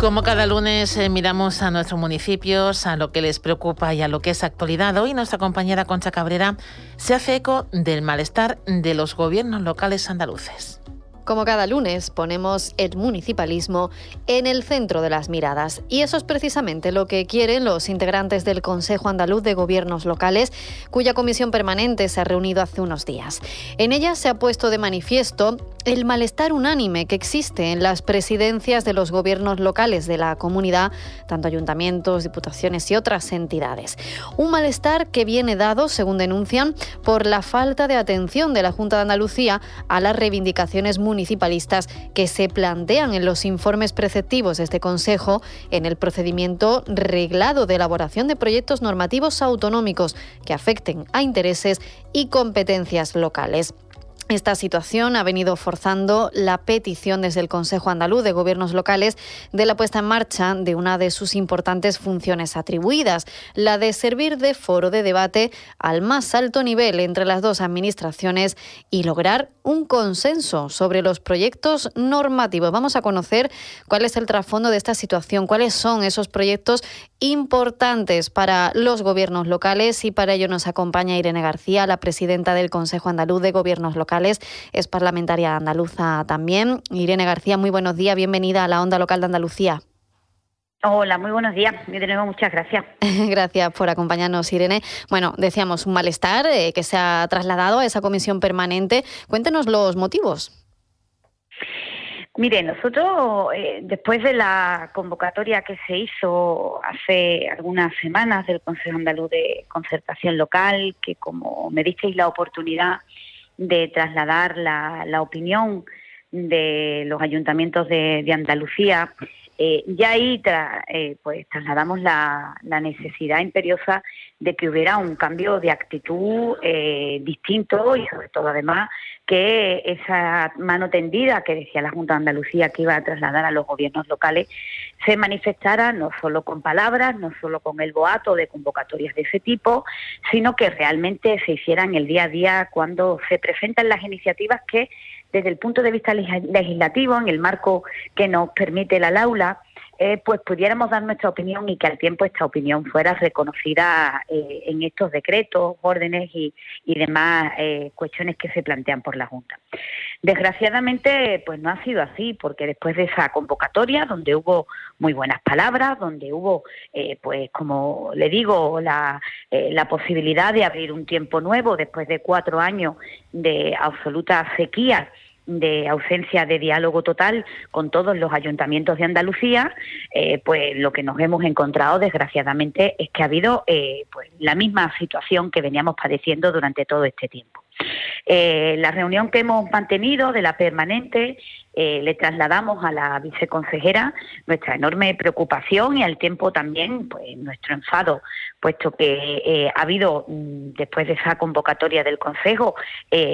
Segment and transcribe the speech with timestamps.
[0.00, 4.06] Como cada lunes eh, miramos a nuestros municipios, a lo que les preocupa y a
[4.06, 6.56] lo que es actualidad, hoy nuestra compañera Concha Cabrera
[6.96, 10.80] se hace eco del malestar de los gobiernos locales andaluces.
[11.28, 13.90] Como cada lunes ponemos el municipalismo
[14.26, 18.46] en el centro de las miradas y eso es precisamente lo que quieren los integrantes
[18.46, 20.54] del Consejo Andaluz de Gobiernos Locales,
[20.90, 23.42] cuya comisión permanente se ha reunido hace unos días.
[23.76, 28.84] En ella se ha puesto de manifiesto el malestar unánime que existe en las presidencias
[28.84, 30.92] de los gobiernos locales de la comunidad,
[31.26, 33.96] tanto ayuntamientos, diputaciones y otras entidades.
[34.36, 36.74] Un malestar que viene dado, según denuncian,
[37.04, 42.28] por la falta de atención de la Junta de Andalucía a las reivindicaciones municipalistas que
[42.28, 45.42] se plantean en los informes preceptivos de este Consejo
[45.72, 50.14] en el procedimiento reglado de elaboración de proyectos normativos autonómicos
[50.46, 51.80] que afecten a intereses
[52.12, 53.74] y competencias locales.
[54.28, 59.16] Esta situación ha venido forzando la petición desde el Consejo Andaluz de Gobiernos Locales
[59.52, 63.24] de la puesta en marcha de una de sus importantes funciones atribuidas,
[63.54, 68.58] la de servir de foro de debate al más alto nivel entre las dos administraciones
[68.90, 72.70] y lograr un consenso sobre los proyectos normativos.
[72.70, 73.50] Vamos a conocer
[73.88, 76.82] cuál es el trasfondo de esta situación, cuáles son esos proyectos
[77.18, 82.68] importantes para los gobiernos locales y para ello nos acompaña Irene García, la presidenta del
[82.68, 86.82] Consejo Andaluz de Gobiernos Locales es parlamentaria andaluza también.
[86.90, 89.80] Irene García, muy buenos días, bienvenida a la Onda Local de Andalucía.
[90.84, 91.74] Hola, muy buenos días.
[91.88, 92.84] De nuevo, muchas gracias.
[93.28, 94.80] gracias por acompañarnos, Irene.
[95.10, 99.04] Bueno, decíamos un malestar eh, que se ha trasladado a esa comisión permanente.
[99.28, 100.52] Cuéntenos los motivos.
[102.36, 108.96] Mire, nosotros, eh, después de la convocatoria que se hizo hace algunas semanas del Consejo
[108.96, 113.00] Andaluz de Concertación Local, que como me disteis la oportunidad
[113.58, 115.84] de trasladar la, opinión
[116.30, 119.12] de los ayuntamientos de, Andalucía,
[119.60, 120.40] eh, ya ahí
[120.86, 124.04] eh, pues trasladamos la, necesidad imperiosa
[124.38, 128.88] de que hubiera un cambio de actitud eh, distinto y sobre todo además
[129.26, 133.50] que esa mano tendida que decía la Junta de Andalucía que iba a trasladar a
[133.50, 134.48] los gobiernos locales
[135.04, 139.40] se manifestara no solo con palabras, no solo con el boato de convocatorias de ese
[139.40, 139.84] tipo,
[140.30, 144.88] sino que realmente se hicieran el día a día cuando se presentan las iniciativas que
[145.32, 147.84] desde el punto de vista legislativo, en el marco
[148.14, 149.60] que nos permite la aula,
[150.00, 154.62] eh, pues pudiéramos dar nuestra opinión y que al tiempo esta opinión fuera reconocida eh,
[154.66, 156.54] en estos decretos, órdenes y,
[156.86, 159.58] demás eh, cuestiones que se plantean por la Junta.
[160.22, 164.66] Desgraciadamente, pues no ha sido así, porque después de esa convocatoria, donde hubo
[164.98, 166.64] muy buenas palabras, donde hubo,
[167.20, 172.58] pues como le digo, la, la posibilidad de abrir un tiempo nuevo después de cuatro
[172.58, 172.96] años
[173.32, 175.08] de absoluta sequía,
[175.48, 179.74] de ausencia de diálogo total con todos los ayuntamientos de Andalucía,
[180.14, 184.54] eh, pues lo que nos hemos encontrado desgraciadamente es que ha habido eh, pues, la
[184.54, 187.64] misma situación que veníamos padeciendo durante todo este tiempo.
[188.26, 191.38] Eh, la reunión que hemos mantenido de la permanente
[191.72, 194.12] eh, le trasladamos a la viceconsejera
[194.46, 198.20] nuestra enorme preocupación y al tiempo también pues, nuestro enfado,
[198.60, 202.74] puesto que eh, ha habido, mm, después de esa convocatoria del Consejo,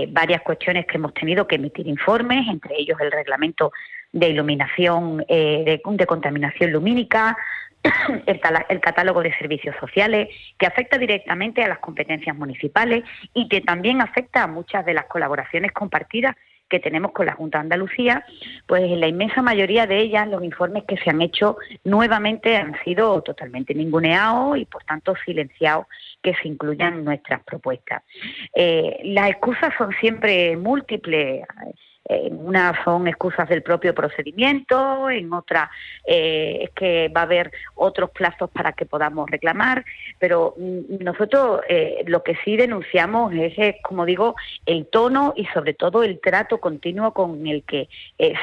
[0.09, 3.73] varias cuestiones que hemos tenido que emitir informes, entre ellos el reglamento
[4.13, 7.37] de iluminación, de, de contaminación lumínica,
[8.27, 10.29] el, catálogo de servicios sociales,
[10.59, 13.05] que afecta directamente a las competencias municipales
[13.35, 16.35] y que también afecta a muchas de las colaboraciones compartidas
[16.69, 18.25] que tenemos con la Junta de Andalucía,
[18.67, 22.75] pues en la inmensa mayoría de ellas los informes que se han hecho nuevamente han
[22.83, 25.87] sido totalmente ninguneados y por tanto silenciados
[26.23, 28.03] que se incluyan nuestras propuestas.
[28.55, 31.45] Eh, las excusas son siempre múltiples.
[32.07, 35.71] En una son excusas del propio procedimiento, en otra
[36.05, 39.85] eh, es que va a haber otros plazos para que podamos reclamar,
[40.19, 44.35] pero mm, nosotros eh, lo que sí denunciamos es, eh, como digo,
[44.67, 47.89] el tono y sobre todo el trato continuo con el que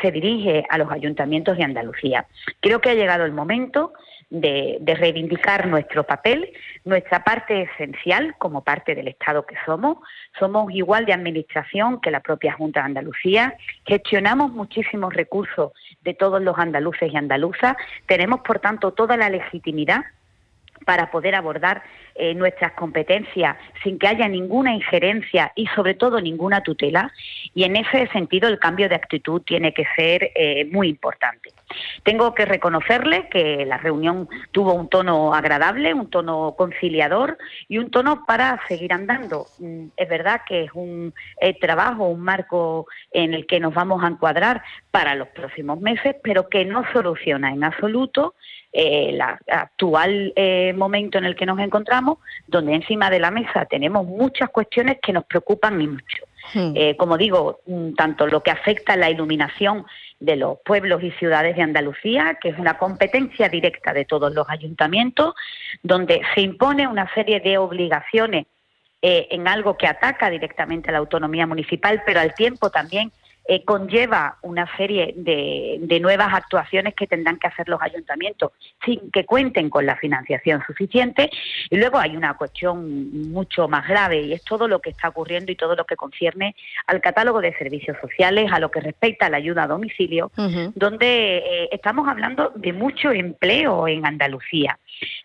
[0.01, 2.25] se dirige a los ayuntamientos de Andalucía.
[2.59, 3.93] Creo que ha llegado el momento
[4.31, 6.51] de, reivindicar nuestro papel,
[6.85, 9.97] nuestra parte esencial como parte del Estado que somos.
[10.39, 13.55] Somos igual de administración que la propia Junta de Andalucía.
[13.85, 17.75] Gestionamos muchísimos recursos de todos los andaluces y andaluzas.
[18.07, 20.01] Tenemos, por tanto, toda la legitimidad
[20.85, 21.83] para poder abordar
[22.15, 27.11] eh, nuestras competencias sin que haya ninguna injerencia y sobre todo ninguna tutela.
[27.53, 31.51] Y en ese sentido el cambio de actitud tiene que ser eh, muy importante.
[32.03, 37.37] Tengo que reconocerle que la reunión tuvo un tono agradable, un tono conciliador
[37.67, 39.45] y un tono para seguir andando.
[39.59, 44.03] Mm, es verdad que es un eh, trabajo, un marco en el que nos vamos
[44.03, 48.35] a encuadrar para los próximos meses, pero que no soluciona en absoluto
[48.73, 49.17] eh,
[49.47, 50.33] actual
[50.71, 54.97] eh, momento en el que nos encontramos, donde encima de la mesa tenemos muchas cuestiones
[55.01, 56.23] que nos preocupan y mucho.
[56.53, 56.73] Hmm.
[56.75, 59.85] Eh, como digo, mm, tanto lo que afecta a la iluminación
[60.19, 64.49] de los pueblos y ciudades de Andalucía, que es una competencia directa de todos los
[64.49, 65.33] ayuntamientos,
[65.83, 68.45] donde se impone una serie de obligaciones
[69.03, 73.11] en algo que ataca directamente a la autonomía municipal, pero al tiempo también
[73.45, 78.51] eh, conlleva una serie de, nuevas actuaciones que tendrán que hacer los ayuntamientos
[78.85, 81.29] sin que cuenten con la financiación suficiente.
[81.69, 85.51] Y luego hay una cuestión mucho más grave y es todo lo que está ocurriendo
[85.51, 86.55] y todo lo que concierne
[86.87, 90.31] al catálogo de servicios sociales, a lo que respecta a la ayuda a domicilio,
[90.75, 94.79] donde eh, estamos hablando de mucho empleo en Andalucía.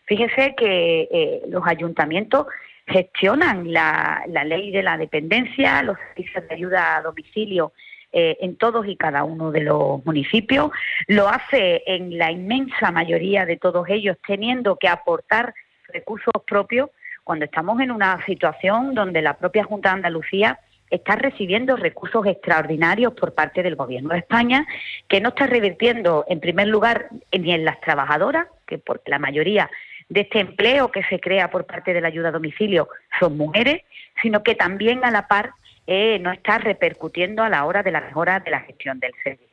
[0.07, 2.47] Fíjese que eh, los ayuntamientos
[2.87, 7.73] gestionan la, la ley de la dependencia, los servicios de ayuda a domicilio
[8.19, 10.71] eh, en todos y cada uno de los municipios.
[11.07, 15.53] Lo hace en la inmensa mayoría de todos ellos teniendo que aportar
[15.89, 16.89] recursos propios
[17.25, 20.59] cuando estamos en una situación donde la propia Junta de Andalucía
[20.89, 24.67] está recibiendo recursos extraordinarios por parte del Gobierno de España,
[25.09, 27.09] que no está revirtiendo, en primer lugar,
[27.39, 29.69] ni en las trabajadoras, que porque la mayoría
[30.09, 32.89] de este empleo que se crea por parte de la ayuda a domicilio
[33.21, 33.83] son mujeres,
[34.23, 35.51] sino que también a la par
[35.87, 39.47] eh, no está repercutiendo a la hora de la mejora de la gestión del servicio.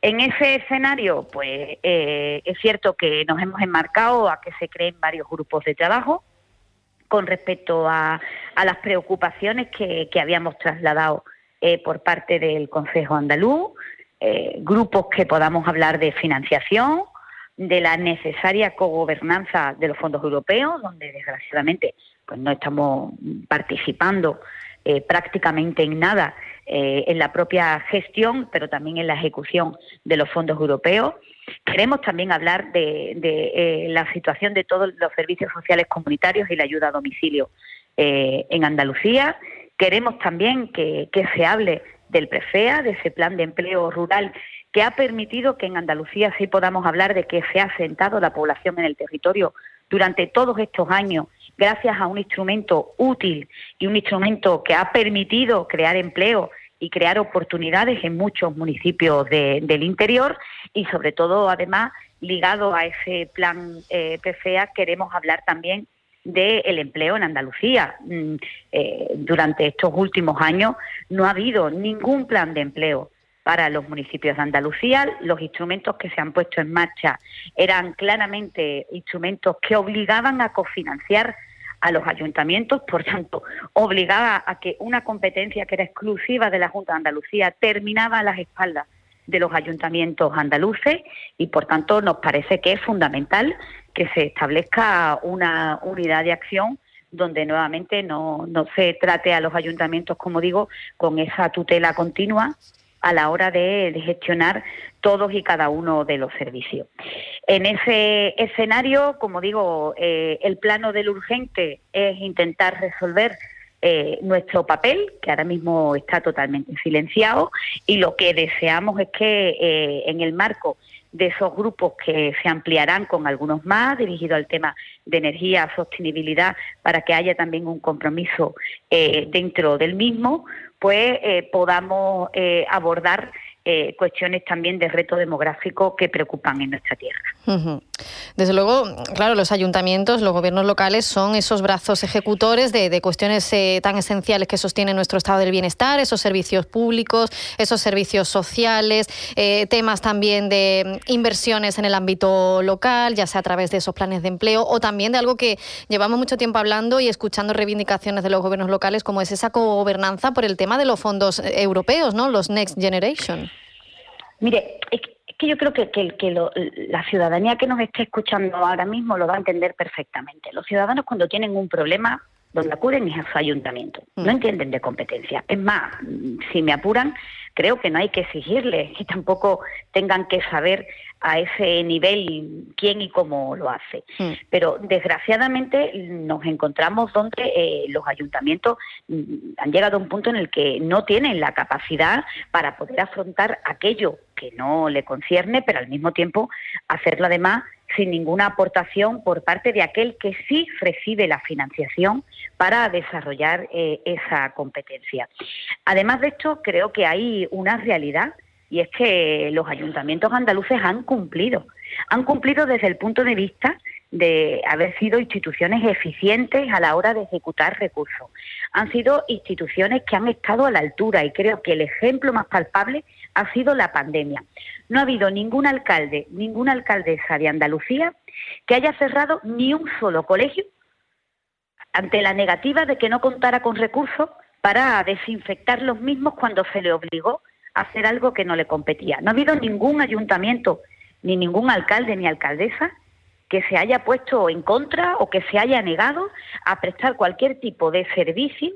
[0.00, 4.96] En ese escenario, pues eh, es cierto que nos hemos enmarcado a que se creen
[5.00, 6.22] varios grupos de trabajo
[7.08, 8.20] con respecto a,
[8.56, 11.24] las preocupaciones que, habíamos trasladado
[11.60, 13.72] eh, por parte del Consejo Andaluz,
[14.60, 17.02] grupos que podamos hablar de financiación,
[17.56, 21.94] de la necesaria cogobernanza de los fondos europeos, donde desgraciadamente
[22.26, 23.12] pues no estamos
[23.48, 24.40] participando
[24.84, 26.34] eh, prácticamente en nada
[26.66, 31.14] eh, en la propia gestión, pero también en la ejecución de los fondos europeos.
[31.64, 36.64] Queremos también hablar de, eh, la situación de todos los servicios sociales comunitarios y la
[36.64, 37.50] ayuda a domicilio
[37.96, 39.38] en Andalucía.
[39.78, 44.32] Queremos también que, que se hable del PREFEA, de ese plan de empleo rural
[44.74, 48.34] que ha permitido que en Andalucía sí podamos hablar de que se ha asentado la
[48.34, 49.54] población en el territorio
[49.88, 55.66] durante todos estos años gracias a un instrumento útil y un instrumento que ha permitido
[55.68, 60.36] crear empleo y crear oportunidades en muchos municipios del interior
[60.72, 65.86] y sobre todo además ligado a ese plan eh, PFEA queremos hablar también
[66.24, 67.96] del empleo en Andalucía.
[68.00, 68.36] Mm,
[68.72, 70.74] eh, durante estos últimos años
[71.10, 73.10] no ha habido ningún plan de empleo
[73.44, 75.16] para los municipios de Andalucía.
[75.20, 77.20] Los instrumentos que se han puesto en marcha
[77.54, 81.36] eran claramente instrumentos que obligaban a cofinanciar
[81.80, 83.42] a los ayuntamientos, por tanto,
[83.74, 88.22] obligaba a que una competencia que era exclusiva de la Junta de Andalucía terminaba a
[88.22, 88.86] las espaldas
[89.26, 91.02] de los ayuntamientos andaluces
[91.36, 93.54] y, por tanto, nos parece que es fundamental
[93.92, 96.78] que se establezca una unidad de acción
[97.10, 102.56] donde nuevamente no, no se trate a los ayuntamientos, como digo, con esa tutela continua
[103.04, 104.64] a la hora de, gestionar
[105.00, 106.88] todos y cada uno de los servicios.
[107.46, 113.36] En ese escenario, como digo, eh, el plano del urgente es intentar resolver
[113.82, 117.50] eh, nuestro papel, que ahora mismo está totalmente silenciado,
[117.86, 120.78] y lo que deseamos es que eh, en el marco
[121.12, 124.74] de esos grupos que se ampliarán con algunos más, dirigidos al tema
[125.06, 128.54] de energía, sostenibilidad, para que haya también un compromiso
[128.90, 130.46] dentro del mismo,
[130.78, 131.18] pues
[131.52, 132.30] podamos
[132.70, 133.32] abordar
[133.66, 137.80] eh, cuestiones también de reto demográfico que preocupan en nuestra tierra.
[138.36, 138.84] Desde luego,
[139.14, 144.48] claro, los ayuntamientos, los gobiernos locales son esos brazos ejecutores de, cuestiones eh, tan esenciales
[144.48, 149.06] que sostienen nuestro estado del bienestar, esos servicios públicos, esos servicios sociales,
[149.36, 153.94] eh, temas también de inversiones en el ámbito local, ya sea a través de esos
[153.94, 155.58] planes de empleo o también de algo que
[155.88, 160.32] llevamos mucho tiempo hablando y escuchando reivindicaciones de los gobiernos locales, como es esa gobernanza
[160.32, 162.28] por el tema de los fondos europeos, ¿no?
[162.28, 163.50] Los Next Generation.
[164.40, 164.78] Mire,
[165.38, 165.90] que yo creo que,
[166.88, 170.50] la ciudadanía que nos está escuchando ahora mismo lo va a entender perfectamente.
[170.52, 172.22] Los ciudadanos cuando tienen un problema,
[172.54, 174.02] donde acuden es a su ayuntamiento.
[174.16, 174.30] No mm.
[174.30, 175.44] entienden de competencia.
[175.48, 175.92] Es más,
[176.52, 177.14] si me apuran,
[177.52, 179.60] creo que no hay que exigirles que tampoco
[179.92, 180.86] tengan que saber
[181.20, 184.04] a ese nivel quién y cómo lo hace.
[184.18, 184.32] Mm.
[184.50, 190.36] Pero desgraciadamente nos encontramos donde eh, los ayuntamientos mm, han llegado a un punto en
[190.36, 195.78] el que no tienen la capacidad para poder afrontar aquello que no le concierne, pero
[195.78, 196.50] al mismo tiempo
[196.88, 197.64] hacerlo además
[197.96, 202.24] sin ninguna aportación por parte de aquel que sí recibe la financiación
[202.56, 205.28] para desarrollar eh, esa competencia.
[205.84, 208.34] Además de esto, creo que hay una realidad
[208.70, 211.66] y es que los ayuntamientos andaluces han cumplido.
[212.08, 213.78] Han cumplido desde el punto de vista
[214.10, 218.30] de haber sido instituciones eficientes a la hora de ejecutar recursos.
[218.72, 222.46] Han sido instituciones que han estado a la altura y creo que el ejemplo más
[222.46, 224.44] palpable ha sido la pandemia.
[224.88, 228.14] No ha habido ningún alcalde, ninguna alcaldesa de Andalucía
[228.66, 230.64] que haya cerrado ni un solo colegio
[231.92, 236.82] ante la negativa de que no contara con recursos para desinfectar los mismos cuando se
[236.82, 237.42] le obligó
[237.74, 239.18] a hacer algo que no le competía.
[239.20, 240.80] No ha habido ningún ayuntamiento,
[241.22, 242.90] ni ningún alcalde ni alcaldesa
[243.48, 246.28] que se haya puesto en contra o que se haya negado
[246.64, 248.74] a prestar cualquier tipo de servicio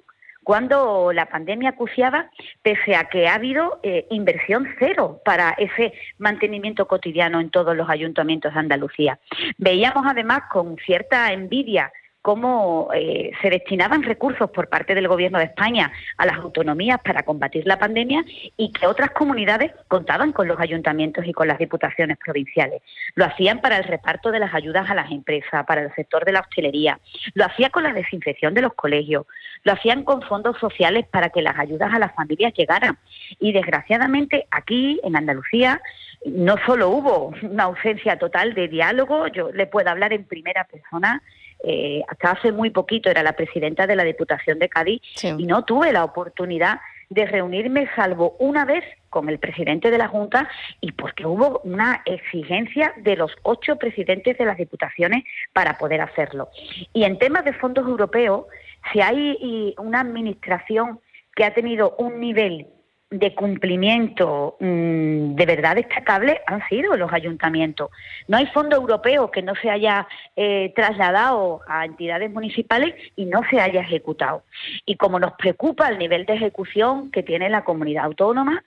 [0.49, 2.31] cuando la pandemia acuciaba,
[2.63, 7.91] pese a que ha habido eh, inversión cero para ese mantenimiento cotidiano en todos los
[7.91, 9.19] ayuntamientos de Andalucía.
[9.59, 11.93] Veíamos además con cierta envidia
[12.29, 17.23] cómo eh, se destinaban recursos por parte del Gobierno de España a las autonomías para
[17.23, 18.23] combatir la pandemia
[18.55, 22.83] y que otras comunidades contaban con los ayuntamientos y con las diputaciones provinciales.
[23.15, 26.33] Lo hacían para el reparto de las ayudas a las empresas, para el sector de
[26.33, 27.01] la hostelería,
[27.33, 29.25] lo hacía con la desinfección de los colegios,
[29.65, 32.99] lo hacían con fondos sociales para que las ayudas a las familias llegaran.
[33.41, 35.81] Y desgraciadamente aquí en Andalucía
[36.27, 41.23] no solo hubo una ausencia total de diálogo, yo le puedo hablar en primera persona,
[41.65, 45.65] eh, hasta hace muy poquito era la presidenta de la Diputación de Cádiz y no
[45.65, 50.49] tuve la oportunidad de reunirme salvo una vez con el presidente de la Junta
[50.81, 56.51] y porque hubo una exigencia de los ocho presidentes de las diputaciones para poder hacerlo.
[56.93, 58.45] Y en temas de fondos europeos,
[58.93, 61.01] si hay una administración
[61.35, 62.67] que ha tenido un nivel
[63.11, 67.91] de cumplimiento mm, de verdad destacable han sido los ayuntamientos.
[68.27, 73.41] No hay fondo europeo que no se haya eh, trasladado a entidades municipales y no
[73.51, 74.43] se haya ejecutado.
[74.85, 78.63] Y como nos preocupa el nivel de ejecución que tiene la comunidad autónoma,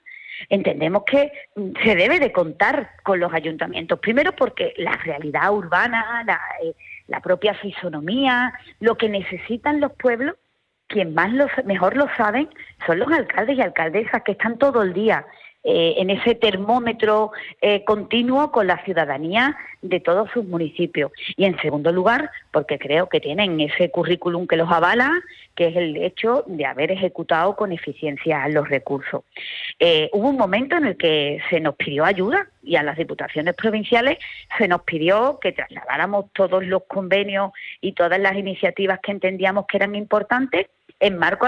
[0.48, 4.00] entendemos que mm, se debe de contar con los ayuntamientos.
[4.00, 6.74] Primero porque la realidad urbana, la, eh,
[7.06, 10.34] la propia fisonomía, lo que necesitan los pueblos
[10.92, 12.48] quien más lo, mejor lo saben
[12.86, 15.24] son los alcaldes y alcaldesas que están todo el día
[15.64, 21.12] eh, en ese termómetro eh, continuo con la ciudadanía de todos sus municipios.
[21.36, 25.12] Y en segundo lugar, porque creo que tienen ese currículum que los avala,
[25.54, 29.22] que es el hecho de haber ejecutado con eficiencia los recursos.
[29.78, 33.54] Eh, hubo un momento en el que se nos pidió ayuda y a las diputaciones
[33.54, 34.18] provinciales
[34.58, 39.76] se nos pidió que trasladáramos todos los convenios y todas las iniciativas que entendíamos que
[39.76, 40.66] eran importantes
[40.98, 41.46] en, marco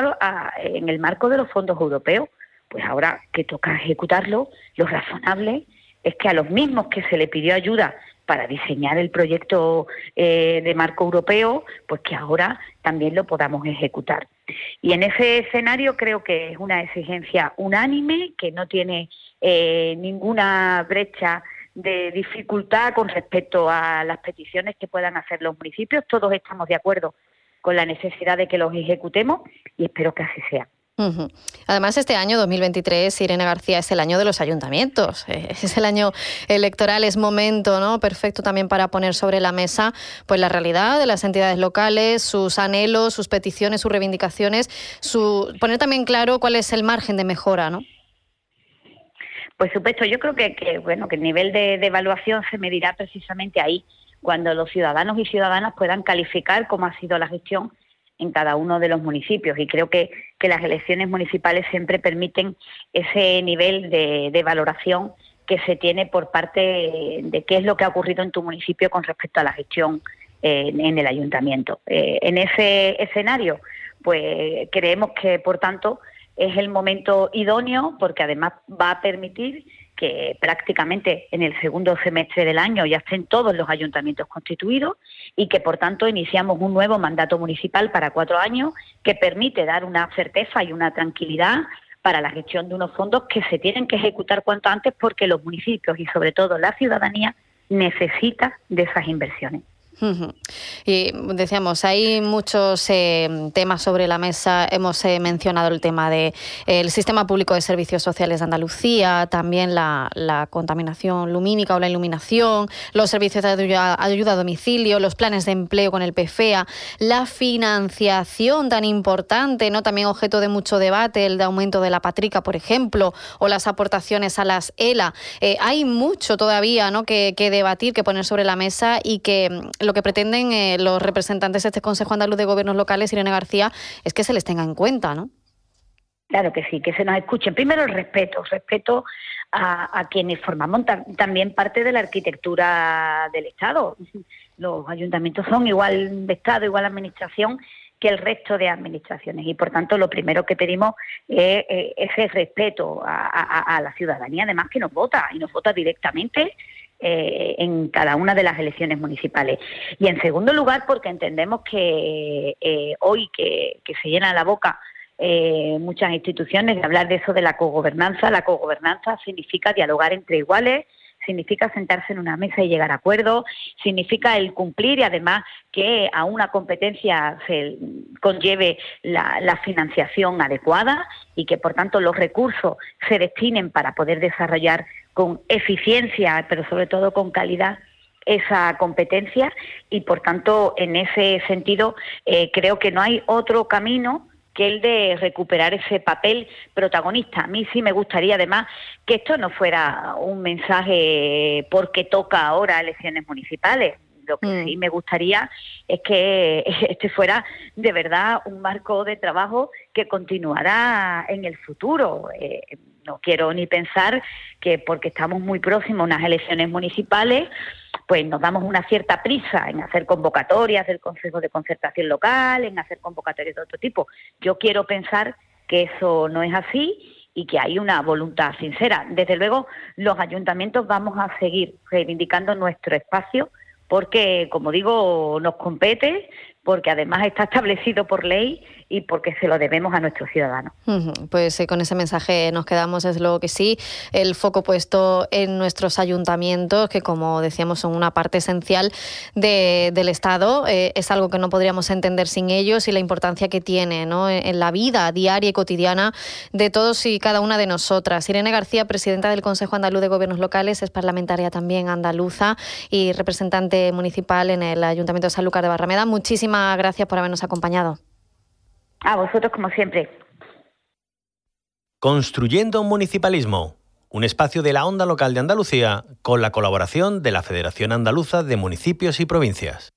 [0.59, 2.29] en el marco de los fondos europeos
[2.69, 5.67] pues ahora que toca ejecutarlo, lo razonable
[6.03, 10.61] es que a los mismos que se le pidió ayuda para diseñar el proyecto eh,
[10.65, 14.29] de marco europeo, pues que ahora también lo podamos ejecutar.
[14.81, 19.09] Y en ese escenario creo que es una exigencia unánime, que no tiene
[19.41, 21.43] eh, ninguna brecha
[21.75, 26.05] de dificultad con respecto a las peticiones que puedan hacer los municipios.
[26.09, 27.15] Todos estamos de acuerdo
[27.61, 29.41] con la necesidad de que los ejecutemos
[29.77, 30.69] y espero que así sea.
[31.67, 35.27] Además, este año 2023, Irene García, es el año de los ayuntamientos.
[35.65, 36.13] Es el año
[36.49, 37.99] electoral, es momento ¿no?
[37.99, 39.93] perfecto también para poner sobre la mesa
[40.27, 44.69] pues, la realidad de las entidades locales, sus anhelos, sus peticiones, sus reivindicaciones,
[45.01, 45.57] su...
[45.61, 47.81] poner también claro cuál es el margen de mejora, ¿no?
[49.57, 53.85] Pues supuesto, yo creo que, bueno, que el nivel de evaluación se medirá precisamente ahí,
[54.21, 57.73] cuando los ciudadanos y ciudadanas puedan calificar cómo ha sido la gestión
[58.19, 60.11] en cada uno de los municipios y creo que,
[60.45, 62.55] las elecciones municipales siempre permiten
[62.93, 65.13] ese nivel de, valoración
[65.47, 66.61] que se tiene por parte
[67.23, 70.03] de qué es lo que ha ocurrido en tu municipio con respecto a la gestión
[70.43, 71.81] eh, en el ayuntamiento.
[71.87, 73.59] Eh, en ese escenario,
[74.03, 76.01] pues creemos que, por tanto,
[76.37, 79.65] es el momento idóneo porque además va a permitir
[79.97, 84.97] que prácticamente en el segundo semestre del año ya estén todos los ayuntamientos constituidos
[85.37, 89.85] y que por tanto iniciamos un nuevo mandato municipal para cuatro años que permite dar
[89.85, 91.63] una certeza y una tranquilidad
[92.03, 95.43] para la gestión de unos fondos que se tienen que ejecutar cuanto antes porque los
[95.43, 97.35] municipios y sobre todo la ciudadanía
[97.69, 99.63] necesita de esas inversiones.
[100.85, 104.67] Y decíamos, hay muchos eh, temas sobre la mesa.
[104.71, 106.33] Hemos eh, mencionado el tema del
[106.67, 110.11] de, sistema público de servicios sociales de Andalucía, también la,
[110.51, 115.91] contaminación lumínica o la iluminación, los servicios de ayuda, a domicilio, los planes de empleo
[115.91, 116.67] con el PFEA,
[116.99, 122.01] la financiación tan importante, no también objeto de mucho debate, el de aumento de la
[122.01, 125.15] patrica, por ejemplo, o las aportaciones a las ELA.
[125.41, 127.05] Eh, hay mucho todavía ¿no?
[127.05, 129.51] que debatir, que poner sobre la mesa y que
[129.85, 133.73] lo que pretenden eh, los representantes de este Consejo Andaluz de Gobiernos Locales, Irene García,
[134.05, 135.31] es que se les tenga en cuenta, ¿no?
[136.29, 137.55] Claro que sí, que se nos escuchen.
[137.55, 139.05] Primero el respeto, respeto
[139.53, 140.83] a, quienes formamos
[141.17, 143.97] también parte de la arquitectura del Estado.
[144.59, 147.61] Los ayuntamientos son igual de Estado, igual administración
[148.01, 150.95] que el resto de administraciones y por tanto lo primero que pedimos
[151.29, 156.55] es, eh, ese respeto a, la ciudadanía, además que nos vota y nos vota directamente
[157.07, 159.59] eh, en cada una de las elecciones municipales.
[159.99, 164.81] Y en segundo lugar, porque entendemos que eh, hoy que, se llena la boca
[165.19, 170.39] eh, muchas instituciones de hablar de eso de la cogobernanza, la cogobernanza significa dialogar entre
[170.39, 170.87] iguales,
[171.27, 173.45] significa sentarse en una mesa y llegar a acuerdos,
[173.83, 177.77] significa el cumplir y además que a una competencia se
[178.23, 184.21] conlleve la, la, financiación adecuada y que por tanto los recursos se destinen para poder
[184.21, 187.79] desarrollar con eficiencia, pero sobre todo con calidad
[188.27, 189.53] esa competencia
[189.91, 194.81] y por tanto en ese sentido eh, creo que no hay otro camino que el
[194.81, 197.43] de recuperar ese papel protagonista.
[197.43, 198.67] A mí sí me gustaría además
[199.05, 203.99] que esto no fuera un mensaje porque toca ahora elecciones municipales.
[204.27, 204.65] Lo que mm.
[204.65, 205.51] sí me gustaría
[205.89, 212.29] es que este fuera de verdad un marco de trabajo que continuará en el futuro.
[212.41, 212.63] Eh,
[213.07, 214.23] no quiero ni pensar
[214.61, 217.49] que porque estamos muy próximos a unas elecciones municipales,
[218.07, 222.79] pues nos damos una cierta prisa en hacer convocatorias del Consejo de Concertación Local, en
[222.79, 224.07] hacer convocatorias de otro tipo.
[224.41, 225.37] Yo quiero pensar
[225.67, 229.07] que eso no es así y que hay una voluntad sincera.
[229.11, 233.51] Desde luego, los ayuntamientos vamos a seguir reivindicando nuestro espacio
[233.89, 236.31] porque, como digo, nos compete,
[236.65, 240.73] porque además está establecido por ley y porque se lo debemos a nuestros ciudadanos.
[241.31, 243.79] Pues con ese mensaje nos quedamos, es lo que sí,
[244.13, 248.93] el foco puesto en nuestros ayuntamientos, que como decíamos son una parte esencial
[249.35, 253.61] del Estado, eh, es algo que no podríamos entender sin ellos y la importancia que
[253.61, 256.13] tiene en la vida diaria y cotidiana
[256.53, 258.29] de todos y cada una de nosotras.
[258.29, 262.57] Irene García, presidenta del Consejo Andaluz de Gobiernos Locales, es parlamentaria también andaluza
[262.91, 266.07] y representante municipal en el Ayuntamiento de Sanlúcar de Barrameda.
[266.55, 267.99] Muchísimas gracias por habernos acompañado.
[269.01, 270.09] A vosotros como siempre.
[271.99, 273.75] Construyendo un municipalismo
[274.15, 278.45] un espacio de la Onda Local de Andalucía con la colaboración de la Federación Andaluza
[278.45, 279.93] de Municipios y Provincias.